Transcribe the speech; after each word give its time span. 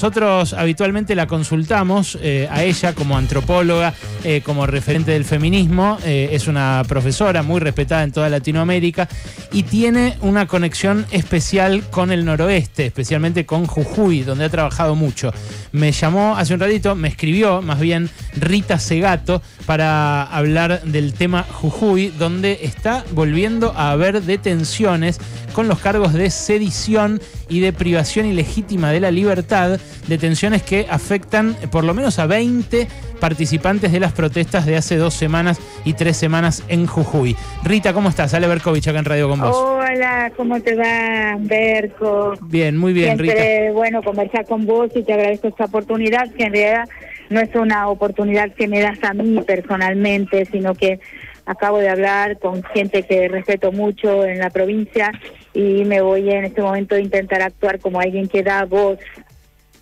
Nosotros 0.00 0.52
habitualmente 0.52 1.16
la 1.16 1.26
consultamos 1.26 2.16
eh, 2.22 2.46
a 2.52 2.62
ella 2.62 2.94
como 2.94 3.18
antropóloga, 3.18 3.92
eh, 4.22 4.42
como 4.44 4.64
referente 4.64 5.10
del 5.10 5.24
feminismo. 5.24 5.98
Eh, 6.04 6.28
es 6.30 6.46
una 6.46 6.84
profesora 6.86 7.42
muy 7.42 7.58
respetada 7.58 8.04
en 8.04 8.12
toda 8.12 8.28
Latinoamérica 8.28 9.08
y 9.50 9.64
tiene 9.64 10.16
una 10.20 10.46
conexión 10.46 11.04
especial 11.10 11.82
con 11.90 12.12
el 12.12 12.24
noroeste, 12.24 12.86
especialmente 12.86 13.44
con 13.44 13.66
Jujuy, 13.66 14.22
donde 14.22 14.44
ha 14.44 14.48
trabajado 14.48 14.94
mucho. 14.94 15.32
Me 15.72 15.90
llamó 15.90 16.36
hace 16.36 16.54
un 16.54 16.60
ratito, 16.60 16.94
me 16.94 17.08
escribió 17.08 17.60
más 17.60 17.80
bien 17.80 18.08
Rita 18.36 18.78
Segato 18.78 19.42
para 19.66 20.22
hablar 20.22 20.80
del 20.82 21.12
tema 21.12 21.42
Jujuy, 21.42 22.12
donde 22.16 22.60
está 22.62 23.04
volviendo 23.14 23.72
a 23.76 23.90
haber 23.90 24.22
detenciones 24.22 25.18
con 25.52 25.66
los 25.66 25.80
cargos 25.80 26.12
de 26.12 26.30
sedición 26.30 27.20
y 27.48 27.58
de 27.58 27.72
privación 27.72 28.26
ilegítima 28.26 28.92
de 28.92 29.00
la 29.00 29.10
libertad, 29.10 29.80
detenciones 30.06 30.62
que 30.62 30.86
afectan 30.90 31.56
por 31.70 31.84
lo 31.84 31.94
menos 31.94 32.18
a 32.18 32.26
20 32.26 32.88
participantes 33.20 33.92
de 33.92 34.00
las 34.00 34.12
protestas 34.12 34.66
de 34.66 34.76
hace 34.76 34.96
dos 34.96 35.14
semanas 35.14 35.60
y 35.84 35.94
tres 35.94 36.16
semanas 36.16 36.64
en 36.68 36.86
Jujuy. 36.86 37.36
Rita, 37.64 37.92
¿cómo 37.92 38.08
estás? 38.08 38.34
Ale 38.34 38.46
Berkovich 38.46 38.88
acá 38.88 38.98
en 38.98 39.04
Radio 39.04 39.28
con 39.28 39.40
vos. 39.40 39.56
Hola, 39.56 40.32
¿cómo 40.36 40.60
te 40.60 40.74
va, 40.74 41.36
Berco? 41.38 42.34
Bien, 42.42 42.76
muy 42.76 42.92
bien, 42.92 43.16
Siempre, 43.18 43.60
Rita. 43.60 43.72
bueno, 43.72 44.02
conversar 44.02 44.46
con 44.46 44.66
vos 44.66 44.90
y 44.94 45.02
te 45.02 45.12
agradezco 45.12 45.48
esta 45.48 45.64
oportunidad, 45.64 46.30
que 46.32 46.44
en 46.44 46.52
realidad 46.52 46.88
no 47.30 47.40
es 47.40 47.54
una 47.54 47.88
oportunidad 47.88 48.52
que 48.54 48.68
me 48.68 48.80
das 48.80 48.98
a 49.02 49.12
mí 49.12 49.40
personalmente, 49.46 50.46
sino 50.46 50.74
que 50.74 51.00
acabo 51.46 51.78
de 51.78 51.88
hablar 51.88 52.38
con 52.38 52.62
gente 52.62 53.02
que 53.02 53.28
respeto 53.28 53.72
mucho 53.72 54.24
en 54.24 54.38
la 54.38 54.50
provincia 54.50 55.10
y 55.54 55.84
me 55.84 56.00
voy 56.02 56.30
en 56.30 56.44
este 56.44 56.60
momento 56.60 56.94
a 56.94 57.00
intentar 57.00 57.40
actuar 57.40 57.78
como 57.80 58.00
alguien 58.00 58.28
que 58.28 58.42
da 58.42 58.64
voz 58.64 58.98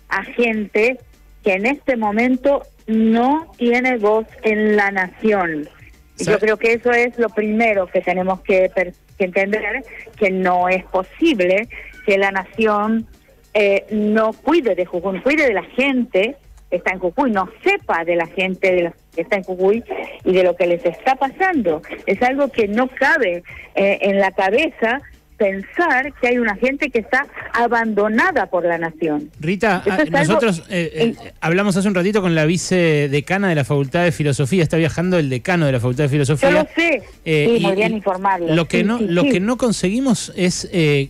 a 0.09 0.23
gente 0.23 0.97
que 1.43 1.53
en 1.53 1.65
este 1.65 1.95
momento 1.97 2.63
no 2.87 3.51
tiene 3.57 3.97
voz 3.97 4.25
en 4.43 4.75
la 4.75 4.91
nación. 4.91 5.67
Yo 6.17 6.39
creo 6.39 6.57
que 6.57 6.73
eso 6.73 6.91
es 6.91 7.17
lo 7.19 7.29
primero 7.29 7.87
que 7.87 8.01
tenemos 8.01 8.41
que, 8.41 8.71
que 9.17 9.23
entender, 9.23 9.83
que 10.17 10.31
no 10.31 10.67
es 10.69 10.83
posible 10.85 11.67
que 12.05 12.17
la 12.17 12.31
nación 12.31 13.05
eh, 13.53 13.85
no 13.91 14.33
cuide 14.33 14.73
de 14.75 14.85
Jujuy, 14.85 15.19
cuide 15.21 15.45
de 15.47 15.53
la 15.53 15.63
gente 15.63 16.35
que 16.69 16.77
está 16.77 16.91
en 16.91 16.99
Jujuy, 16.99 17.31
no 17.31 17.49
sepa 17.63 18.03
de 18.03 18.15
la 18.15 18.25
gente 18.27 18.73
de 18.73 18.81
la- 18.83 18.93
que 19.15 19.21
está 19.21 19.37
en 19.37 19.43
Jujuy 19.43 19.83
y 20.25 20.33
de 20.33 20.43
lo 20.43 20.55
que 20.55 20.67
les 20.67 20.83
está 20.85 21.15
pasando. 21.15 21.81
Es 22.05 22.21
algo 22.21 22.49
que 22.49 22.67
no 22.67 22.87
cabe 22.87 23.43
eh, 23.75 23.97
en 24.01 24.19
la 24.19 24.31
cabeza 24.31 25.01
pensar 25.37 26.13
que 26.19 26.27
hay 26.27 26.37
una 26.37 26.55
gente 26.55 26.89
que 26.89 26.99
está 26.99 27.27
abandonada 27.53 28.47
por 28.47 28.65
la 28.65 28.77
nación. 28.77 29.29
Rita, 29.39 29.83
ah, 29.87 29.95
algo- 30.01 30.11
nosotros 30.17 30.63
eh, 30.69 31.15
eh, 31.21 31.31
hablamos 31.41 31.75
hace 31.77 31.87
un 31.87 31.95
ratito 31.95 32.21
con 32.21 32.33
la 32.35 32.45
vicedecana 32.45 33.49
de 33.49 33.55
la 33.55 33.63
Facultad 33.63 34.03
de 34.03 34.11
Filosofía, 34.11 34.63
está 34.63 34.77
viajando 34.77 35.17
el 35.19 35.29
decano 35.29 35.65
de 35.65 35.71
la 35.73 35.79
Facultad 35.79 36.05
de 36.05 36.09
Filosofía. 36.09 36.49
Yo 36.49 36.55
lo 36.59 36.67
sé, 36.75 37.03
Eh, 37.25 37.45
sí, 37.49 37.57
y- 37.57 37.65
muy 37.67 37.75
bien 37.75 37.93
y 37.93 37.95
informarlo. 37.97 38.55
Lo 38.55 38.65
que 38.65 38.79
Sí, 38.79 38.83
no, 38.83 38.97
sí, 38.99 39.05
lo 39.07 39.23
que 39.23 39.39
no 39.39 39.57
conseguimos 39.57 40.31
es 40.35 40.67
eh, 40.71 41.09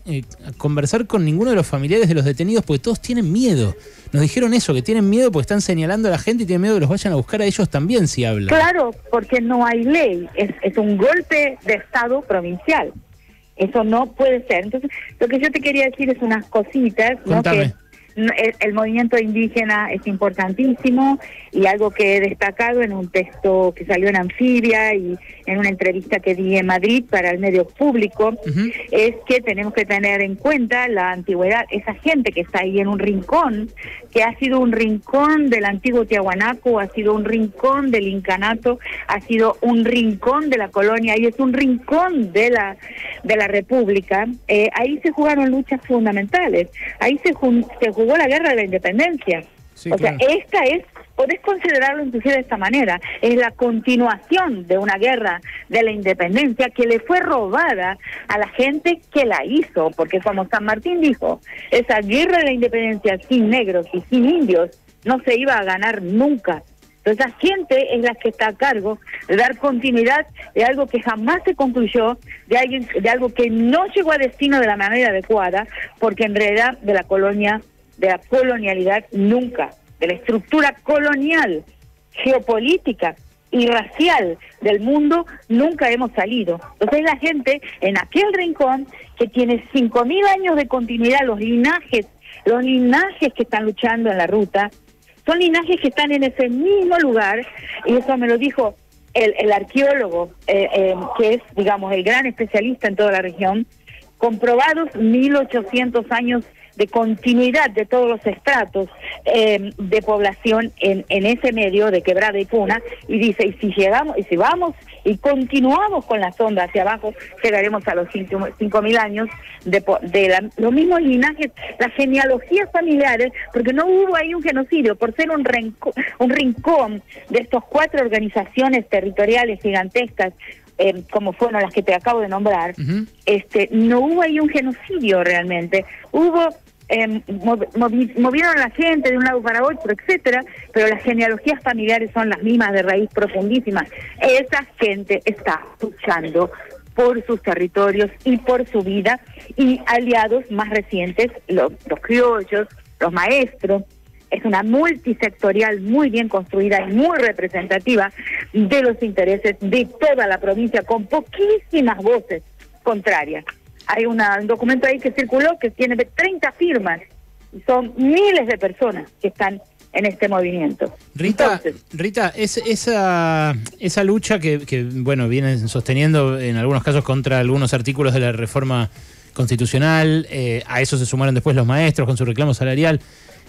conversar 0.58 1.08
con 1.08 1.24
ninguno 1.26 1.50
de 1.52 1.56
los 1.56 1.68
familiares 1.68 2.08
de 2.08 2.14
los 2.16 2.26
detenidos 2.26 2.64
porque 2.66 2.80
todos 2.84 3.02
tienen 3.02 3.32
miedo. 3.32 3.76
Nos 4.14 4.22
dijeron 4.22 4.54
eso, 4.54 4.74
que 4.74 4.82
tienen 4.82 5.10
miedo 5.10 5.32
porque 5.32 5.42
están 5.44 5.60
señalando 5.62 6.08
a 6.08 6.12
la 6.12 6.18
gente 6.18 6.44
y 6.44 6.46
tienen 6.46 6.62
miedo 6.62 6.76
que 6.76 6.82
los 6.82 6.90
vayan 6.90 7.12
a 7.14 7.18
buscar 7.18 7.42
a 7.42 7.46
ellos 7.46 7.70
también 7.70 8.08
si 8.08 8.24
hablan. 8.24 8.48
Claro, 8.48 8.92
porque 9.12 9.42
no 9.42 9.66
hay 9.66 9.84
ley, 9.84 10.28
es, 10.36 10.52
es 10.64 10.78
un 10.78 10.98
golpe 10.98 11.58
de 11.66 11.74
Estado 11.74 12.22
provincial. 12.22 12.94
Eso 13.58 13.84
no 13.84 14.08
puede 14.14 14.46
ser. 14.48 14.66
Entonces, 14.66 14.90
lo 15.20 15.28
que 15.28 15.40
yo 15.40 15.52
te 15.52 15.60
quería 15.60 15.86
decir 15.86 16.10
es 16.10 16.22
unas 16.22 16.46
cositas. 16.46 17.18
Contame. 17.26 17.74
Que 17.74 17.87
el, 18.18 18.56
el 18.60 18.74
movimiento 18.74 19.18
indígena 19.18 19.92
es 19.92 20.06
importantísimo 20.08 21.20
y 21.52 21.66
algo 21.68 21.92
que 21.92 22.18
he 22.18 22.20
destacado 22.20 22.82
en 22.82 22.94
un 22.94 23.10
texto 23.10 23.74
que 23.76 23.86
salió 23.86 24.10
en 24.10 24.18
Anfibia 24.18 24.94
y 24.96 25.18
en 25.46 25.60
una 25.60 25.70
entrevista 25.70 26.20
que 26.20 26.36
di 26.36 26.58
en 26.58 26.66
Madrid 26.66 27.06
para 27.10 27.32
el 27.32 27.40
medio 27.40 27.66
público 27.66 28.36
es 28.92 29.16
que 29.28 29.42
tenemos 29.42 29.74
que 29.74 29.86
tener 29.86 30.22
en 30.22 30.36
cuenta 30.36 30.88
la 30.88 31.12
antigüedad, 31.12 31.66
esa 31.72 31.94
gente 31.96 32.32
que 32.32 32.42
está 32.42 32.62
ahí 32.62 32.80
en 32.80 32.88
un 32.88 33.00
rincón, 33.00 33.70
que 34.12 34.24
ha 34.24 34.38
sido 34.38 34.60
un 34.60 34.72
rincón 34.72 35.50
del 35.50 35.66
antiguo 35.66 36.06
Tiahuanaco, 36.06 36.80
ha 36.80 36.88
sido 36.90 37.14
un 37.14 37.24
rincón 37.24 37.92
del 37.92 38.08
incanato, 38.08 38.80
ha 39.08 39.22
sido 39.22 39.58
un 39.62 39.86
rincón 39.86 40.50
de 40.50 40.58
la 40.58 40.70
colonia 40.70 41.18
y 41.18 41.26
es 41.26 41.40
un 41.40 41.54
rincón 41.54 42.34
de 42.34 42.50
la 42.50 42.78
de 43.24 43.36
la 43.36 43.48
república. 43.48 44.28
Eh, 44.48 44.70
ahí 44.74 45.00
se 45.02 45.12
jugaron 45.12 45.50
luchas 45.50 45.82
fundamentales, 45.86 46.70
ahí 47.00 47.20
se, 47.24 47.34
se 47.82 47.92
la 48.16 48.28
guerra 48.28 48.50
de 48.50 48.56
la 48.56 48.64
independencia. 48.64 49.44
Sí, 49.74 49.92
o 49.92 49.98
sea, 49.98 50.16
esta 50.20 50.64
es, 50.64 50.84
podés 51.16 51.40
considerarlo 51.42 52.04
inclusive 52.04 52.34
de 52.34 52.40
esta 52.42 52.58
manera, 52.58 53.00
es 53.22 53.36
la 53.36 53.52
continuación 53.52 54.66
de 54.68 54.78
una 54.78 54.98
guerra 54.98 55.40
de 55.70 55.84
la 55.84 55.92
independencia 55.92 56.70
que 56.70 56.88
le 56.88 57.00
fue 57.00 57.20
robada 57.20 57.98
a 58.28 58.38
la 58.38 58.48
gente 58.50 59.02
que 59.14 59.26
la 59.26 59.44
hizo, 59.46 59.92
porque 59.92 60.20
como 60.20 60.48
San 60.48 60.66
Martín 60.66 61.02
dijo, 61.02 61.42
esa 61.70 62.00
guerra 62.00 62.40
de 62.40 62.46
la 62.46 62.52
independencia 62.54 63.20
sin 63.28 63.50
negros 63.50 63.86
y 63.94 64.02
sin 64.10 64.28
indios 64.28 64.72
no 65.06 65.20
se 65.24 65.40
iba 65.40 65.58
a 65.58 65.64
ganar 65.64 66.02
nunca. 66.02 66.64
Entonces, 67.08 67.26
esa 67.26 67.40
gente 67.40 67.96
es 67.96 68.02
la 68.02 68.16
que 68.16 68.30
está 68.30 68.50
a 68.50 68.54
cargo 68.54 69.00
de 69.30 69.38
dar 69.38 69.58
continuidad 69.58 70.28
de 70.54 70.66
algo 70.66 70.88
que 70.88 71.02
jamás 71.02 71.42
se 71.46 71.56
concluyó, 71.56 72.18
de, 72.48 72.58
alguien, 72.58 72.88
de 73.00 73.10
algo 73.10 73.34
que 73.34 73.50
no 73.50 73.86
llegó 73.96 74.12
a 74.12 74.18
destino 74.18 74.60
de 74.60 74.68
la 74.68 74.76
manera 74.76 75.12
adecuada, 75.12 75.68
porque 76.00 76.26
en 76.26 76.36
realidad 76.36 76.78
de 76.80 76.94
la 76.94 77.04
colonia, 77.04 77.62
de 77.98 78.08
la 78.08 78.20
colonialidad 78.20 79.06
nunca, 79.12 79.72
de 80.00 80.08
la 80.08 80.14
estructura 80.14 80.76
colonial, 80.84 81.64
geopolítica 82.12 83.16
y 83.52 83.68
racial 83.68 84.38
del 84.62 84.80
mundo 84.80 85.26
nunca 85.50 85.90
hemos 85.90 86.12
salido. 86.12 86.60
Entonces 86.80 87.04
la 87.04 87.18
gente 87.18 87.62
en 87.82 87.98
aquel 87.98 88.34
rincón 88.34 88.88
que 89.18 89.28
tiene 89.28 89.64
5.000 89.74 90.28
años 90.28 90.56
de 90.56 90.68
continuidad, 90.68 91.22
los 91.26 91.40
linajes, 91.40 92.08
los 92.46 92.64
linajes 92.64 93.34
que 93.34 93.44
están 93.44 93.66
luchando 93.66 94.12
en 94.12 94.18
la 94.18 94.28
ruta, 94.28 94.70
son 95.26 95.40
linajes 95.40 95.82
que 95.82 95.90
están 95.90 96.12
en 96.12 96.24
ese 96.24 96.48
mismo 96.50 96.98
lugar, 97.00 97.46
y 97.86 97.98
eso 97.98 98.16
me 98.18 98.28
lo 98.28 98.38
dijo 98.38 98.76
el, 99.14 99.34
el 99.38 99.52
arqueólogo, 99.52 100.32
eh, 100.48 100.70
eh, 100.74 100.96
que 101.18 101.34
es, 101.36 101.42
digamos, 101.56 101.92
el 101.92 102.04
gran 102.04 102.26
especialista 102.26 102.88
en 102.88 102.96
toda 102.96 103.12
la 103.12 103.22
región, 103.22 103.68
comprobados 104.18 104.96
1800 104.96 106.06
años 106.12 106.46
de 106.78 106.88
continuidad 106.88 107.72
de 107.72 107.86
todos 107.86 108.08
los 108.10 108.26
estratos 108.26 108.88
eh, 109.26 109.72
de 109.78 110.02
población 110.02 110.72
en, 110.80 111.06
en 111.10 111.26
ese 111.26 111.52
medio 111.52 111.92
de 111.92 112.02
quebrada 112.02 112.40
y 112.40 112.46
puna 112.46 112.82
y 113.08 113.18
dice 113.20 113.48
y 113.48 113.54
si 113.54 113.74
llegamos 113.76 114.18
y 114.18 114.24
si 114.24 114.36
vamos 114.38 114.76
y 115.04 115.18
continuamos 115.18 116.06
con 116.06 116.20
la 116.20 116.32
sonda 116.32 116.64
hacia 116.66 116.84
abajo 116.84 117.14
llegaremos 117.44 117.88
a 117.88 117.96
los 117.96 118.08
cinco 118.14 118.48
cinco 118.60 118.82
mil 118.82 118.98
años 118.98 119.28
de, 119.66 119.84
de 120.04 120.30
la- 120.30 120.50
los 120.58 120.72
mismos 120.72 121.02
linajes 121.02 121.52
las 121.80 121.92
genealogías 121.94 122.72
familiares 122.72 123.32
porque 123.54 123.74
no 123.74 123.86
hubo 123.88 124.16
ahí 124.16 124.34
un 124.34 124.44
genocidio 124.44 124.96
por 124.96 125.16
ser 125.16 125.32
un 125.32 125.44
renco- 125.44 125.94
un 126.20 126.30
rincón 126.30 127.02
de 127.30 127.40
estas 127.40 127.64
cuatro 127.64 128.02
organizaciones 128.02 128.88
territoriales 128.88 129.62
gigantescas 129.62 130.34
eh, 130.80 131.02
como 131.10 131.34
fueron 131.34 131.60
las 131.64 131.74
que 131.74 131.82
te 131.82 131.96
acabo 131.96 132.20
de 132.22 132.28
nombrar 132.28 132.76
este 133.26 133.68
no 133.72 134.00
hubo 134.02 134.22
ahí 134.22 134.40
un 134.40 134.48
genocidio 134.50 135.24
realmente. 135.24 135.86
Hubo 136.12 136.50
eh, 136.90 137.08
mov- 137.28 137.68
movi- 137.74 138.18
movieron 138.18 138.58
a 138.58 138.62
la 138.62 138.70
gente 138.70 139.12
de 139.12 139.18
un 139.18 139.24
lado 139.26 139.42
para 139.42 139.64
otro 139.64 139.92
etcétera 139.94 140.44
pero 140.74 140.88
las 140.88 141.02
genealogías 141.04 141.62
familiares 141.62 142.12
son 142.14 142.30
las 142.30 142.42
mismas 142.44 142.72
de 142.74 142.82
raíz 142.84 143.10
profundísima 143.14 143.86
esa 144.22 144.66
gente 144.80 145.22
está 145.26 145.62
luchando 145.82 146.52
por 146.96 147.24
sus 147.26 147.42
territorios 147.42 148.10
y 148.24 148.38
por 148.38 148.66
su 148.68 148.82
vida 148.82 149.20
y 149.56 149.80
aliados 149.86 150.50
más 150.52 150.70
recientes 150.70 151.32
los 151.48 151.72
criollos 152.02 152.68
los 153.00 153.12
maestros 153.14 153.84
es 154.30 154.44
una 154.44 154.62
multisectorial 154.62 155.80
muy 155.82 156.10
bien 156.10 156.28
construida 156.28 156.82
y 156.82 156.94
muy 156.94 157.18
representativa 157.18 158.12
de 158.52 158.82
los 158.82 159.02
intereses 159.02 159.56
de 159.62 159.86
toda 159.86 160.28
la 160.28 160.38
provincia 160.40 160.82
con 160.84 161.06
poquísimas 161.06 161.98
voces 162.04 162.44
contrarias. 162.84 163.46
Hay 163.88 164.06
una- 164.06 164.38
un 164.40 164.48
documento 164.48 164.88
ahí 164.88 165.00
que 165.00 165.12
circuló 165.12 165.58
que 165.60 165.70
tiene 165.72 165.96
30 165.96 166.52
firmas 166.52 167.00
y 167.56 167.62
son 167.62 167.94
miles 167.98 168.48
de 168.48 168.58
personas 168.58 169.10
que 169.22 169.30
están 169.30 169.62
en 169.94 170.06
este 170.06 170.28
movimiento. 170.28 170.94
Rita, 171.16 171.46
Entonces, 171.64 171.86
Rita 171.94 172.32
es, 172.36 172.58
esa, 172.58 173.56
esa 173.80 174.04
lucha 174.04 174.38
que, 174.40 174.60
que, 174.60 174.84
bueno, 174.84 175.28
vienen 175.28 175.68
sosteniendo 175.70 176.40
en 176.40 176.58
algunos 176.58 176.84
casos 176.84 177.04
contra 177.04 177.40
algunos 177.40 177.74
artículos 177.74 178.14
de 178.14 178.20
la 178.20 178.32
reforma 178.34 178.90
constitucional, 179.34 180.28
eh, 180.30 180.64
a 180.68 180.82
eso 180.82 180.98
se 180.98 181.06
sumaron 181.06 181.34
después 181.34 181.56
los 181.56 181.66
maestros 181.66 182.06
con 182.08 182.18
su 182.18 182.26
reclamo 182.26 182.54
salarial. 182.54 183.00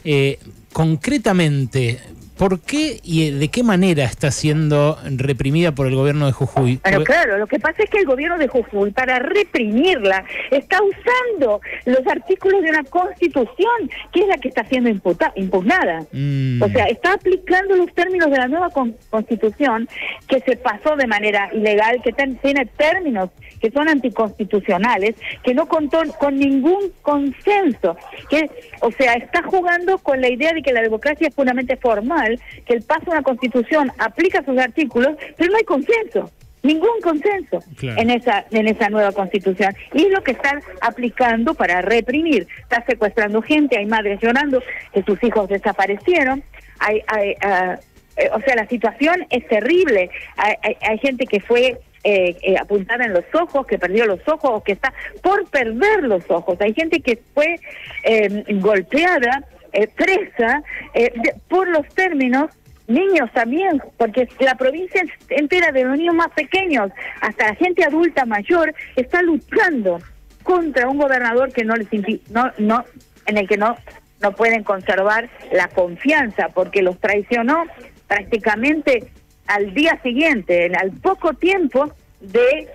Eh, 0.04 0.38
concretamente, 0.72 1.98
¿Por 2.38 2.60
qué 2.60 3.00
y 3.02 3.32
de 3.32 3.48
qué 3.48 3.64
manera 3.64 4.04
está 4.04 4.30
siendo 4.30 4.96
reprimida 5.16 5.72
por 5.72 5.88
el 5.88 5.96
gobierno 5.96 6.26
de 6.26 6.32
Jujuy? 6.32 6.78
Pero 6.82 7.02
claro, 7.02 7.36
lo 7.36 7.48
que 7.48 7.58
pasa 7.58 7.82
es 7.82 7.90
que 7.90 7.98
el 7.98 8.06
gobierno 8.06 8.38
de 8.38 8.46
Jujuy, 8.46 8.92
para 8.92 9.18
reprimirla, 9.18 10.24
está 10.52 10.78
usando 10.80 11.60
los 11.84 12.06
artículos 12.06 12.62
de 12.62 12.70
una 12.70 12.84
constitución, 12.84 13.90
que 14.12 14.20
es 14.20 14.28
la 14.28 14.38
que 14.38 14.48
está 14.48 14.64
siendo 14.64 14.88
impugnada. 14.88 16.06
Mm. 16.12 16.62
O 16.62 16.68
sea, 16.68 16.84
está 16.86 17.14
aplicando 17.14 17.74
los 17.74 17.92
términos 17.92 18.30
de 18.30 18.38
la 18.38 18.46
nueva 18.46 18.70
constitución 19.10 19.88
que 20.28 20.40
se 20.40 20.56
pasó 20.56 20.94
de 20.96 21.06
manera 21.08 21.50
ilegal, 21.52 22.00
que 22.02 22.12
tiene 22.12 22.66
términos 22.66 23.30
que 23.60 23.70
son 23.70 23.88
anticonstitucionales, 23.88 25.16
que 25.42 25.54
no 25.54 25.66
contó 25.66 26.00
con 26.18 26.36
ningún 26.36 26.92
consenso, 27.02 27.96
que, 28.30 28.50
o 28.80 28.90
sea, 28.92 29.14
está 29.14 29.42
jugando 29.42 29.98
con 29.98 30.20
la 30.20 30.28
idea 30.28 30.52
de 30.52 30.62
que 30.62 30.72
la 30.72 30.82
democracia 30.82 31.28
es 31.28 31.34
puramente 31.34 31.76
formal, 31.76 32.27
que 32.66 32.74
el 32.74 32.82
paso 32.82 33.10
a 33.10 33.12
una 33.12 33.22
constitución 33.22 33.92
aplica 33.98 34.44
sus 34.44 34.58
artículos, 34.58 35.16
pero 35.36 35.50
no 35.50 35.56
hay 35.56 35.64
consenso 35.64 36.30
ningún 36.60 37.00
consenso 37.00 37.62
en 37.80 38.10
esa 38.10 38.44
en 38.50 38.66
esa 38.66 38.90
nueva 38.90 39.12
constitución. 39.12 39.74
Y 39.94 40.06
es 40.06 40.10
lo 40.10 40.22
que 40.22 40.32
están 40.32 40.60
aplicando 40.80 41.54
para 41.54 41.82
reprimir. 41.82 42.48
Está 42.62 42.84
secuestrando 42.84 43.40
gente 43.42 43.78
hay 43.78 43.86
madres 43.86 44.18
llorando 44.20 44.60
que 44.92 45.02
sus 45.04 45.22
hijos 45.22 45.48
desaparecieron 45.48 46.42
hay, 46.80 47.02
hay 47.06 47.30
eh, 47.30 48.30
o 48.32 48.40
sea 48.40 48.56
la 48.56 48.66
situación 48.66 49.26
es 49.30 49.46
terrible. 49.46 50.10
Hay, 50.36 50.76
hay 50.80 50.98
gente 50.98 51.26
que 51.26 51.40
fue 51.40 51.78
eh, 52.04 52.36
eh, 52.42 52.56
apuntada 52.58 53.04
en 53.04 53.12
los 53.12 53.24
ojos, 53.34 53.66
que 53.66 53.78
perdió 53.78 54.06
los 54.06 54.20
ojos 54.28 54.50
o 54.54 54.62
que 54.62 54.72
está 54.72 54.92
por 55.22 55.48
perder 55.50 56.04
los 56.04 56.22
ojos. 56.30 56.60
Hay 56.60 56.74
gente 56.74 57.00
que 57.00 57.18
fue 57.34 57.56
em, 58.04 58.60
golpeada, 58.60 59.44
eh, 59.72 59.88
presa, 59.88 60.62
eh, 60.94 61.12
por 61.48 61.68
los 61.68 61.86
términos 61.94 62.50
niños 62.86 63.30
también, 63.32 63.82
porque 63.98 64.28
la 64.40 64.54
provincia 64.54 65.02
entera 65.28 65.72
de 65.72 65.84
los 65.84 65.98
niños 65.98 66.14
más 66.14 66.28
pequeños 66.28 66.90
hasta 67.20 67.48
la 67.48 67.54
gente 67.54 67.84
adulta 67.84 68.24
mayor 68.24 68.74
está 68.96 69.20
luchando 69.22 69.98
contra 70.42 70.88
un 70.88 70.98
gobernador 70.98 71.52
que 71.52 71.64
no 71.64 71.74
les 71.76 71.88
no 72.30 72.50
no 72.56 72.84
en 73.26 73.36
el 73.36 73.46
que 73.46 73.58
no 73.58 73.76
no 74.22 74.32
pueden 74.32 74.64
conservar 74.64 75.28
la 75.52 75.68
confianza 75.68 76.48
porque 76.48 76.82
los 76.82 76.98
traicionó 76.98 77.64
prácticamente 78.06 79.12
al 79.46 79.74
día 79.74 80.00
siguiente, 80.02 80.70
al 80.74 80.92
poco 80.92 81.34
tiempo 81.34 81.92
de 82.20 82.68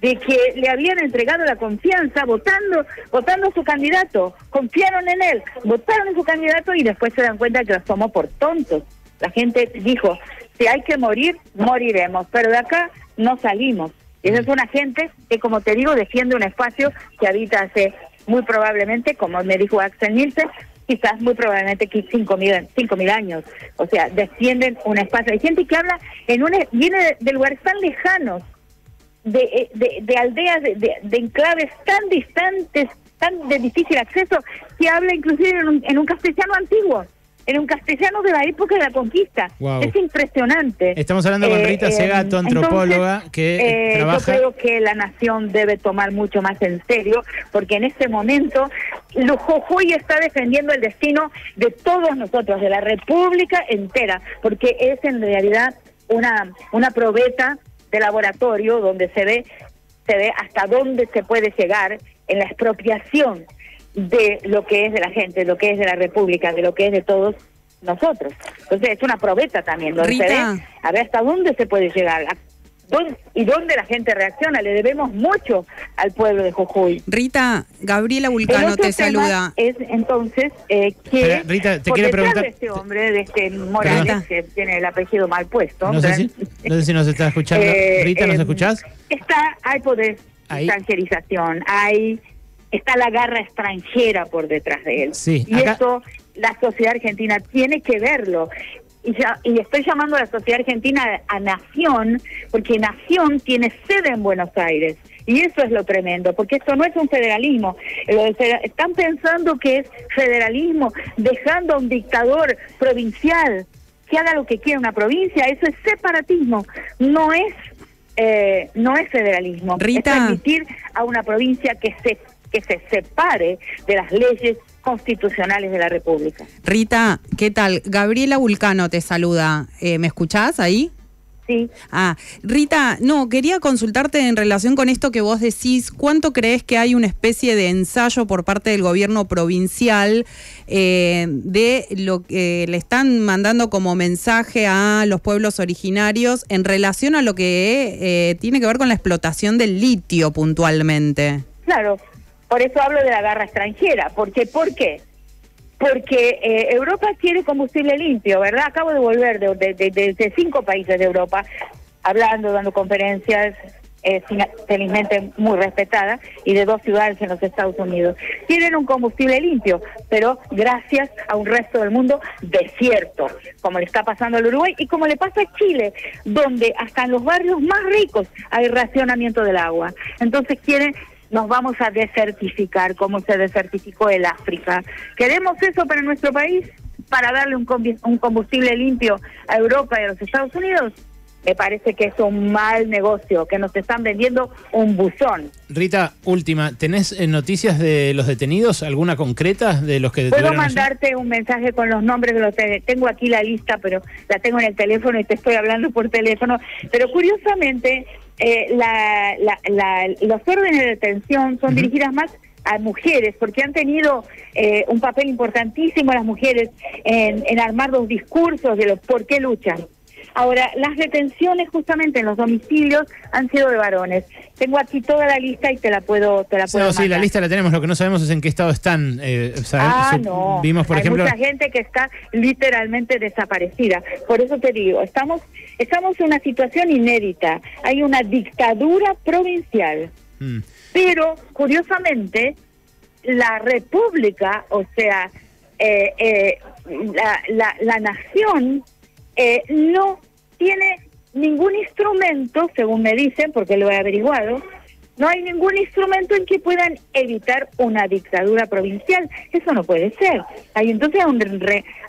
de 0.00 0.16
que 0.16 0.52
le 0.54 0.68
habían 0.68 0.98
entregado 1.00 1.44
la 1.44 1.56
confianza 1.56 2.24
votando 2.24 2.84
votando 3.10 3.48
a 3.48 3.52
su 3.52 3.64
candidato, 3.64 4.34
confiaron 4.50 5.08
en 5.08 5.22
él, 5.22 5.42
votaron 5.64 6.08
en 6.08 6.14
su 6.14 6.22
candidato 6.22 6.74
y 6.74 6.82
después 6.82 7.12
se 7.14 7.22
dan 7.22 7.38
cuenta 7.38 7.64
que 7.64 7.74
los 7.74 7.84
tomó 7.84 8.10
por 8.10 8.28
tontos. 8.28 8.82
La 9.20 9.30
gente 9.30 9.70
dijo, 9.74 10.18
si 10.58 10.66
hay 10.66 10.82
que 10.82 10.96
morir, 10.96 11.36
moriremos, 11.54 12.26
pero 12.30 12.50
de 12.50 12.58
acá 12.58 12.90
no 13.16 13.36
salimos. 13.38 13.90
Y 14.22 14.30
esa 14.30 14.40
es 14.40 14.48
una 14.48 14.66
gente 14.66 15.10
que, 15.28 15.38
como 15.38 15.60
te 15.60 15.74
digo, 15.74 15.94
defiende 15.94 16.36
un 16.36 16.42
espacio 16.42 16.92
que 17.20 17.28
habita 17.28 17.62
hace 17.62 17.94
muy 18.26 18.42
probablemente, 18.42 19.14
como 19.14 19.42
me 19.42 19.56
dijo 19.56 19.80
Axel 19.80 20.14
Nielsen, 20.14 20.48
quizás 20.86 21.20
muy 21.20 21.34
probablemente 21.34 21.88
cinco 22.10 22.36
mil, 22.36 22.66
cinco 22.76 22.96
mil 22.96 23.10
años. 23.10 23.44
O 23.76 23.86
sea, 23.86 24.08
defienden 24.08 24.78
un 24.84 24.98
espacio. 24.98 25.32
Hay 25.32 25.38
gente 25.38 25.64
que 25.66 25.76
habla 25.76 25.98
en 26.26 26.42
un, 26.42 26.50
viene 26.72 27.16
de, 27.20 27.32
lugares 27.32 27.60
tan 27.60 27.78
lejanos, 27.80 28.42
de, 29.32 29.70
de, 29.74 30.16
aldeas, 30.16 30.62
de, 30.62 30.96
de, 31.02 31.16
enclaves 31.16 31.70
tan 31.84 32.08
distantes, 32.08 32.90
tan 33.18 33.48
de 33.48 33.58
difícil 33.58 33.98
acceso, 33.98 34.38
que 34.78 34.88
habla 34.88 35.14
inclusive 35.14 35.60
en 35.82 35.98
un 35.98 36.06
castellano 36.06 36.54
antiguo 36.54 37.04
en 37.48 37.58
un 37.58 37.66
castellano 37.66 38.20
de 38.20 38.30
la 38.30 38.44
época 38.44 38.74
de 38.74 38.82
la 38.82 38.90
conquista. 38.90 39.50
Es 39.80 39.96
impresionante. 39.96 40.92
Estamos 41.00 41.24
hablando 41.24 41.48
con 41.48 41.64
Rita 41.64 41.88
eh, 41.88 41.92
Segato, 41.92 42.36
eh, 42.36 42.40
antropóloga, 42.40 43.22
que 43.32 43.56
eh, 43.56 43.96
trabaja... 43.96 44.18
Yo 44.18 44.52
creo 44.52 44.56
que 44.56 44.80
la 44.80 44.92
nación 44.92 45.50
debe 45.50 45.78
tomar 45.78 46.12
mucho 46.12 46.42
más 46.42 46.60
en 46.60 46.82
serio, 46.86 47.24
porque 47.50 47.76
en 47.76 47.84
este 47.84 48.06
momento 48.06 48.68
Jujuy 49.14 49.94
está 49.94 50.20
defendiendo 50.20 50.74
el 50.74 50.82
destino 50.82 51.32
de 51.56 51.70
todos 51.70 52.14
nosotros, 52.18 52.60
de 52.60 52.68
la 52.68 52.82
República 52.82 53.64
entera, 53.66 54.20
porque 54.42 54.76
es 54.78 55.02
en 55.02 55.22
realidad 55.22 55.74
una, 56.08 56.52
una 56.72 56.90
probeta 56.90 57.56
de 57.90 58.00
laboratorio 58.00 58.80
donde 58.80 59.08
se 59.10 59.24
ve, 59.24 59.46
se 60.06 60.16
ve 60.16 60.32
hasta 60.36 60.66
dónde 60.66 61.08
se 61.12 61.22
puede 61.22 61.52
llegar 61.56 61.98
en 62.26 62.38
la 62.38 62.44
expropiación 62.44 63.44
de 63.94 64.38
lo 64.44 64.64
que 64.64 64.86
es 64.86 64.92
de 64.92 65.00
la 65.00 65.10
gente, 65.10 65.40
de 65.40 65.46
lo 65.46 65.56
que 65.56 65.72
es 65.72 65.78
de 65.78 65.84
la 65.84 65.94
República, 65.94 66.52
de 66.52 66.62
lo 66.62 66.74
que 66.74 66.86
es 66.86 66.92
de 66.92 67.02
todos 67.02 67.34
nosotros. 67.82 68.32
Entonces 68.62 68.90
es 68.90 69.02
una 69.02 69.16
probeta 69.16 69.62
también, 69.62 69.94
donde 69.94 70.16
se 70.16 70.28
ve 70.28 70.36
a 70.82 70.92
ver 70.92 71.02
hasta 71.02 71.22
dónde 71.22 71.54
se 71.54 71.66
puede 71.66 71.90
llegar. 71.90 72.26
Y 73.34 73.44
dónde 73.44 73.76
la 73.76 73.84
gente 73.84 74.14
reacciona. 74.14 74.62
Le 74.62 74.72
debemos 74.72 75.12
mucho 75.12 75.66
al 75.96 76.12
pueblo 76.12 76.42
de 76.42 76.52
Jujuy. 76.52 77.02
Rita, 77.06 77.66
Gabriela 77.80 78.28
Vulcano 78.28 78.76
te 78.76 78.92
saluda. 78.92 79.52
Es 79.56 79.76
entonces 79.80 80.52
eh, 80.68 80.94
que 81.10 81.42
Rita, 81.46 81.80
te 81.82 81.90
quiere 81.92 82.10
preguntar. 82.10 82.42
De 82.42 82.48
este 82.50 82.70
hombre, 82.70 83.12
de 83.12 83.20
este 83.20 83.50
Morales, 83.50 84.26
que 84.26 84.42
tiene 84.42 84.78
el 84.78 84.84
apellido 84.84 85.28
mal 85.28 85.46
puesto. 85.46 85.92
No 85.92 86.00
sé, 86.00 86.14
si, 86.14 86.30
no 86.64 86.74
sé 86.76 86.82
si 86.82 86.92
nos 86.92 87.06
está 87.06 87.28
escuchando. 87.28 87.66
Eh, 87.78 88.02
Rita, 88.02 88.26
¿nos 88.26 88.36
eh, 88.36 88.40
escuchás? 88.40 88.82
Está, 89.08 89.56
hay 89.62 89.80
poder, 89.80 90.18
extranjerización, 90.48 91.62
hay 91.66 92.20
está 92.70 92.96
la 92.96 93.10
garra 93.10 93.40
extranjera 93.40 94.26
por 94.26 94.48
detrás 94.48 94.84
de 94.84 95.04
él. 95.04 95.12
y 95.26 95.60
eso 95.60 96.02
la 96.34 96.56
sociedad 96.60 96.94
argentina 96.94 97.40
tiene 97.40 97.80
que 97.80 97.98
verlo. 97.98 98.48
Y, 99.08 99.14
ya, 99.18 99.40
y 99.42 99.58
estoy 99.58 99.82
llamando 99.84 100.16
a 100.16 100.20
la 100.20 100.26
sociedad 100.26 100.60
argentina 100.60 101.22
a 101.28 101.40
nación, 101.40 102.20
porque 102.50 102.78
nación 102.78 103.40
tiene 103.40 103.72
sede 103.86 104.10
en 104.10 104.22
Buenos 104.22 104.50
Aires. 104.54 104.98
Y 105.24 105.40
eso 105.40 105.62
es 105.62 105.70
lo 105.70 105.84
tremendo, 105.84 106.34
porque 106.34 106.56
esto 106.56 106.76
no 106.76 106.84
es 106.84 106.94
un 106.94 107.08
federalismo. 107.08 107.76
Están 108.06 108.92
pensando 108.92 109.58
que 109.58 109.78
es 109.78 109.90
federalismo, 110.14 110.92
dejando 111.16 111.74
a 111.74 111.78
un 111.78 111.88
dictador 111.88 112.56
provincial 112.78 113.66
que 114.10 114.18
haga 114.18 114.34
lo 114.34 114.44
que 114.44 114.58
quiera 114.58 114.78
una 114.78 114.92
provincia. 114.92 115.44
Eso 115.44 115.66
es 115.66 115.74
separatismo, 115.84 116.66
no 116.98 117.32
es 117.32 117.54
eh, 118.16 118.68
no 118.74 118.96
es 118.96 119.08
federalismo. 119.10 119.76
Es 119.80 120.02
permitir 120.02 120.66
a 120.92 121.04
una 121.04 121.22
provincia 121.22 121.76
que 121.76 121.94
se 122.02 122.18
que 122.52 122.62
se 122.62 122.82
separe 122.90 123.58
de 123.86 123.94
las 123.94 124.10
leyes 124.12 124.58
constitucionales 124.80 125.70
de 125.70 125.78
la 125.78 125.88
República. 125.88 126.46
Rita, 126.64 127.20
¿qué 127.36 127.50
tal? 127.50 127.82
Gabriela 127.84 128.38
Vulcano 128.38 128.88
te 128.88 129.00
saluda. 129.00 129.66
Eh, 129.80 129.98
¿Me 129.98 130.06
escuchás 130.06 130.60
ahí? 130.60 130.90
Sí. 131.46 131.70
Ah, 131.90 132.16
Rita, 132.42 132.98
no, 133.00 133.30
quería 133.30 133.58
consultarte 133.58 134.28
en 134.28 134.36
relación 134.36 134.76
con 134.76 134.90
esto 134.90 135.10
que 135.10 135.22
vos 135.22 135.40
decís. 135.40 135.90
¿Cuánto 135.90 136.34
crees 136.34 136.62
que 136.62 136.76
hay 136.76 136.94
una 136.94 137.06
especie 137.06 137.56
de 137.56 137.70
ensayo 137.70 138.26
por 138.26 138.44
parte 138.44 138.68
del 138.68 138.82
gobierno 138.82 139.26
provincial 139.26 140.26
eh, 140.66 141.26
de 141.28 141.86
lo 141.96 142.22
que 142.22 142.66
le 142.68 142.76
están 142.76 143.20
mandando 143.20 143.70
como 143.70 143.94
mensaje 143.94 144.66
a 144.66 145.04
los 145.06 145.22
pueblos 145.22 145.58
originarios 145.58 146.44
en 146.50 146.64
relación 146.64 147.14
a 147.14 147.22
lo 147.22 147.34
que 147.34 147.98
eh, 147.98 148.34
tiene 148.40 148.60
que 148.60 148.66
ver 148.66 148.76
con 148.76 148.88
la 148.88 148.94
explotación 148.94 149.56
del 149.56 149.80
litio 149.80 150.32
puntualmente? 150.34 151.44
Claro, 151.64 151.96
por 152.48 152.62
eso 152.62 152.80
hablo 152.80 153.00
de 153.00 153.10
la 153.10 153.22
garra 153.22 153.44
extranjera. 153.44 154.10
porque 154.14 154.46
¿Por 154.46 154.74
qué? 154.74 155.00
Porque 155.78 156.40
eh, 156.42 156.68
Europa 156.72 157.08
quiere 157.20 157.44
combustible 157.44 157.96
limpio, 157.96 158.40
¿verdad? 158.40 158.64
Acabo 158.66 158.92
de 158.92 158.98
volver 158.98 159.38
de, 159.38 159.54
de, 159.54 160.32
cinco 160.34 160.62
países 160.62 160.98
de 160.98 161.04
Europa, 161.04 161.44
hablando, 162.02 162.50
dando 162.50 162.72
conferencias, 162.72 163.54
eh, 164.02 164.22
felizmente 164.66 165.30
muy 165.36 165.56
respetada, 165.56 166.18
y 166.44 166.54
de 166.54 166.64
dos 166.64 166.82
ciudades 166.82 167.20
en 167.22 167.28
los 167.28 167.40
Estados 167.40 167.78
Unidos. 167.78 168.16
Quieren 168.48 168.74
un 168.74 168.86
combustible 168.86 169.40
limpio, 169.40 169.80
pero 170.08 170.40
gracias 170.50 171.10
a 171.28 171.36
un 171.36 171.46
resto 171.46 171.80
del 171.80 171.92
mundo 171.92 172.20
desierto, 172.42 173.28
como 173.60 173.78
le 173.78 173.84
está 173.84 174.02
pasando 174.02 174.38
al 174.38 174.46
Uruguay 174.46 174.74
y 174.78 174.86
como 174.88 175.06
le 175.06 175.16
pasa 175.16 175.42
a 175.42 175.56
Chile, 175.58 175.92
donde 176.24 176.74
hasta 176.76 177.04
en 177.04 177.12
los 177.12 177.22
barrios 177.22 177.60
más 177.60 177.84
ricos 177.84 178.26
hay 178.50 178.66
racionamiento 178.66 179.44
del 179.44 179.56
agua. 179.56 179.92
Entonces 180.18 180.58
quieren 180.64 180.92
nos 181.30 181.48
vamos 181.48 181.76
a 181.80 181.90
desertificar 181.90 182.94
como 182.94 183.20
se 183.20 183.36
desertificó 183.36 184.08
el 184.10 184.24
África. 184.24 184.82
¿Queremos 185.16 185.60
eso 185.62 185.86
para 185.86 186.02
nuestro 186.02 186.32
país? 186.32 186.66
¿Para 187.08 187.32
darle 187.32 187.56
un, 187.56 187.64
combustible 187.64 188.76
limpio 188.76 189.20
a 189.46 189.56
Europa 189.56 190.00
y 190.00 190.04
a 190.04 190.08
los 190.08 190.20
Estados 190.20 190.54
Unidos? 190.54 190.92
Me 191.46 191.54
parece 191.54 191.94
que 191.94 192.06
es 192.06 192.14
un 192.18 192.52
mal 192.52 192.90
negocio, 192.90 193.46
que 193.46 193.58
nos 193.58 193.74
están 193.74 194.02
vendiendo 194.02 194.50
un 194.72 194.96
buzón. 194.96 195.50
Rita, 195.70 196.12
última, 196.24 196.72
¿tenés 196.72 197.12
eh, 197.12 197.26
noticias 197.26 197.78
de 197.78 198.12
los 198.12 198.26
detenidos? 198.26 198.82
¿Alguna 198.82 199.16
concreta 199.16 199.80
de 199.80 200.00
los 200.00 200.12
que 200.12 200.28
Puedo 200.28 200.52
mandarte 200.52 201.14
un 201.16 201.28
mensaje 201.28 201.72
con 201.72 201.88
los 201.88 202.02
nombres 202.02 202.34
de 202.34 202.40
los 202.40 202.54
Tengo 202.84 203.08
aquí 203.08 203.28
la 203.28 203.42
lista, 203.42 203.78
pero 203.80 204.02
la 204.28 204.40
tengo 204.40 204.58
en 204.58 204.66
el 204.66 204.76
teléfono 204.76 205.18
y 205.18 205.24
te 205.24 205.34
estoy 205.34 205.54
hablando 205.54 205.90
por 205.90 206.10
teléfono. 206.10 206.58
Pero 206.90 207.10
curiosamente, 207.12 208.04
eh, 208.38 208.68
la, 208.70 209.36
la, 209.68 210.08
los 210.20 210.40
órdenes 210.46 210.80
de 210.80 210.86
detención 210.86 211.58
son 211.60 211.74
dirigidas 211.74 212.12
más 212.12 212.30
a 212.64 212.78
mujeres, 212.78 213.34
porque 213.38 213.62
han 213.62 213.72
tenido 213.72 214.24
eh, 214.54 214.84
un 214.88 215.00
papel 215.00 215.28
importantísimo 215.28 216.12
las 216.12 216.24
mujeres 216.24 216.70
en, 217.04 217.42
en 217.46 217.60
armar 217.60 217.90
los 217.90 218.06
discursos 218.06 218.76
de 218.76 218.86
los 218.86 219.00
por 219.00 219.26
qué 219.26 219.40
luchan. 219.40 219.86
Ahora, 220.38 220.70
las 220.76 220.96
detenciones 220.96 221.68
justamente 221.68 222.20
en 222.20 222.26
los 222.26 222.36
domicilios 222.36 223.08
han 223.32 223.50
sido 223.50 223.70
de 223.70 223.76
varones. 223.76 224.24
Tengo 224.56 224.78
aquí 224.78 225.00
toda 225.00 225.26
la 225.26 225.36
lista 225.36 225.72
y 225.72 225.78
te 225.78 225.90
la 225.90 226.00
puedo 226.00 226.44
te 226.44 226.58
la 226.58 226.68
puedo 226.68 226.86
No, 226.86 226.92
sí, 226.92 227.08
la 227.08 227.18
lista 227.18 227.40
la 227.40 227.48
tenemos, 227.48 227.72
lo 227.72 227.80
que 227.80 227.88
no 227.88 227.96
sabemos 227.96 228.22
es 228.22 228.30
en 228.30 228.40
qué 228.40 228.46
estado 228.46 228.70
están. 228.70 229.18
Eh, 229.20 229.52
ah, 229.72 230.16
no. 230.22 230.60
Vimos, 230.62 230.86
por 230.86 230.94
Hay 230.94 231.00
ejemplo... 231.00 231.24
mucha 231.24 231.36
gente 231.36 231.72
que 231.72 231.80
está 231.80 232.08
literalmente 232.32 233.18
desaparecida. 233.18 234.00
Por 234.28 234.40
eso 234.40 234.58
te 234.58 234.72
digo, 234.72 235.02
estamos, 235.02 235.42
estamos 235.76 236.16
en 236.20 236.26
una 236.26 236.38
situación 236.38 236.88
inédita. 236.88 237.60
Hay 237.82 238.04
una 238.04 238.20
dictadura 238.22 239.16
provincial. 239.24 240.08
Mm. 240.38 240.60
Pero, 240.92 241.34
curiosamente, 241.52 242.54
la 243.24 243.58
república, 243.58 244.66
o 244.68 244.84
sea, 244.94 245.32
eh, 245.80 246.12
eh, 246.16 246.58
la, 247.12 247.42
la, 247.48 247.74
la 247.80 247.98
nación 247.98 248.84
eh, 249.34 249.62
no 249.68 250.20
tiene 250.58 251.08
ningún 251.32 251.74
instrumento, 251.74 252.70
según 252.74 253.02
me 253.02 253.14
dicen, 253.14 253.52
porque 253.52 253.76
lo 253.76 253.90
he 253.90 253.96
averiguado, 253.96 254.62
no 255.16 255.28
hay 255.28 255.42
ningún 255.42 255.76
instrumento 255.76 256.36
en 256.36 256.46
que 256.46 256.58
puedan 256.58 256.94
evitar 257.12 257.68
una 257.78 258.06
dictadura 258.06 258.66
provincial. 258.66 259.28
Eso 259.52 259.72
no 259.72 259.82
puede 259.82 260.10
ser. 260.12 260.42
Hay 260.74 260.90
entonces 260.90 261.24
un, 261.24 261.42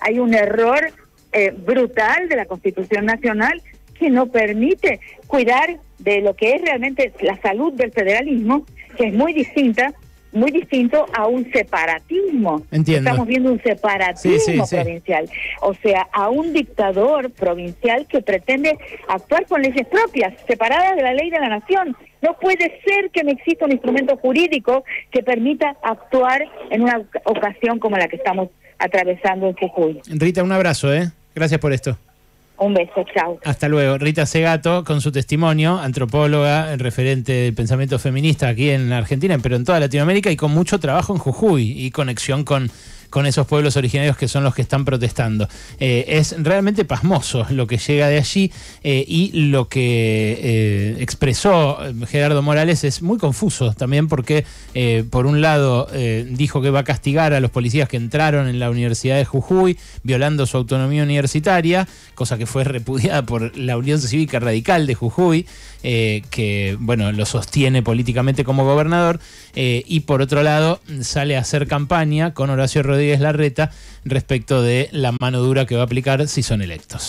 hay 0.01 0.19
un 0.19 0.33
error 0.33 0.91
eh, 1.33 1.51
brutal 1.51 2.29
de 2.29 2.35
la 2.35 2.45
Constitución 2.45 3.05
Nacional 3.05 3.61
que 3.97 4.09
no 4.09 4.27
permite 4.27 4.99
cuidar 5.27 5.79
de 5.97 6.21
lo 6.21 6.35
que 6.35 6.55
es 6.55 6.61
realmente 6.61 7.11
la 7.21 7.39
salud 7.41 7.73
del 7.73 7.91
federalismo, 7.91 8.65
que 8.95 9.07
es 9.07 9.13
muy 9.13 9.33
distinta 9.33 9.93
muy 10.31 10.51
distinto 10.51 11.05
a 11.13 11.27
un 11.27 11.49
separatismo. 11.51 12.63
Entiendo. 12.71 13.09
Estamos 13.09 13.27
viendo 13.27 13.51
un 13.51 13.61
separatismo 13.61 14.67
provincial. 14.67 15.29
O 15.61 15.73
sea, 15.73 16.07
a 16.11 16.29
un 16.29 16.53
dictador 16.53 17.31
provincial 17.31 18.05
que 18.07 18.21
pretende 18.21 18.77
actuar 19.07 19.45
con 19.47 19.61
leyes 19.61 19.87
propias, 19.87 20.33
separadas 20.47 20.95
de 20.95 21.01
la 21.01 21.13
ley 21.13 21.29
de 21.29 21.39
la 21.39 21.49
nación. 21.49 21.95
No 22.21 22.37
puede 22.39 22.81
ser 22.85 23.09
que 23.11 23.23
no 23.23 23.31
exista 23.31 23.65
un 23.65 23.71
instrumento 23.71 24.17
jurídico 24.17 24.83
que 25.11 25.23
permita 25.23 25.77
actuar 25.81 26.43
en 26.69 26.81
una 26.81 27.01
ocasión 27.25 27.79
como 27.79 27.97
la 27.97 28.07
que 28.07 28.17
estamos 28.17 28.49
atravesando 28.77 29.47
en 29.47 29.55
Jujuy. 29.55 30.01
Rita, 30.07 30.43
un 30.43 30.51
abrazo, 30.51 30.93
¿eh? 30.93 31.11
Gracias 31.33 31.59
por 31.59 31.73
esto. 31.73 31.97
Un 32.59 32.73
beso, 32.73 33.05
chao. 33.13 33.39
Hasta 33.45 33.69
luego. 33.69 33.97
Rita 33.97 34.25
Segato, 34.25 34.83
con 34.83 34.99
su 34.99 35.11
testimonio, 35.11 35.77
antropóloga, 35.79 36.75
referente 36.75 37.31
del 37.31 37.53
pensamiento 37.53 37.99
feminista 37.99 38.49
aquí 38.49 38.69
en 38.69 38.91
Argentina, 38.91 39.37
pero 39.41 39.55
en 39.55 39.63
toda 39.63 39.79
Latinoamérica 39.79 40.29
y 40.29 40.35
con 40.35 40.51
mucho 40.51 40.79
trabajo 40.79 41.13
en 41.13 41.19
Jujuy 41.19 41.85
y 41.85 41.91
conexión 41.91 42.43
con 42.43 42.69
con 43.09 43.25
esos 43.25 43.47
pueblos 43.47 43.75
originarios 43.77 44.17
que 44.17 44.27
son 44.27 44.43
los 44.43 44.53
que 44.53 44.61
están 44.61 44.85
protestando. 44.85 45.47
Eh, 45.79 46.05
es 46.07 46.35
realmente 46.37 46.85
pasmoso 46.85 47.45
lo 47.49 47.67
que 47.67 47.77
llega 47.77 48.07
de 48.07 48.17
allí 48.17 48.51
eh, 48.83 49.03
y 49.07 49.31
lo 49.49 49.67
que 49.67 50.39
eh, 50.41 50.97
expresó 50.99 51.77
Gerardo 52.07 52.41
Morales 52.41 52.83
es 52.83 53.01
muy 53.01 53.17
confuso 53.17 53.73
también 53.73 54.07
porque 54.07 54.45
por 55.09 55.25
un 55.25 55.41
lado 55.41 55.87
dijo 56.29 56.61
que 56.61 56.69
va 56.69 56.79
a 56.79 56.83
castigar 56.83 57.33
a 57.33 57.39
los 57.39 57.51
policías 57.51 57.89
que 57.89 57.97
entraron 57.97 58.47
en 58.47 58.59
la 58.59 58.69
Universidad 58.69 59.17
de 59.17 59.25
Jujuy 59.25 59.77
violando 60.03 60.45
su 60.45 60.57
autonomía 60.57 61.03
universitaria, 61.03 61.87
cosa 62.15 62.37
que 62.37 62.45
fue 62.45 62.63
repudiada 62.63 63.23
por 63.23 63.57
la 63.57 63.77
Unión 63.77 63.99
Cívica 63.99 64.39
Radical 64.39 64.87
de 64.87 64.95
Jujuy, 64.95 65.45
que 65.81 66.77
bueno, 66.79 67.11
lo 67.11 67.25
sostiene 67.25 67.81
políticamente 67.81 68.43
como 68.43 68.63
gobernador, 68.63 69.19
y 69.53 70.01
por 70.01 70.21
otro 70.21 70.43
lado 70.43 70.79
sale 71.01 71.35
a 71.35 71.41
hacer 71.41 71.67
campaña 71.67 72.33
con 72.33 72.49
Horacio 72.49 72.83
Rodríguez 72.83 72.98
Rodríguez 72.99 73.21
Larreta 73.21 73.71
respecto 74.03 74.61
de 74.61 74.89
la 74.91 75.13
mano 75.13 75.39
dura 75.39 75.65
que 75.65 75.75
va 75.75 75.83
a 75.83 75.85
aplicar 75.85 76.27
si 76.27 76.43
son 76.43 76.61
electos. 76.61 77.01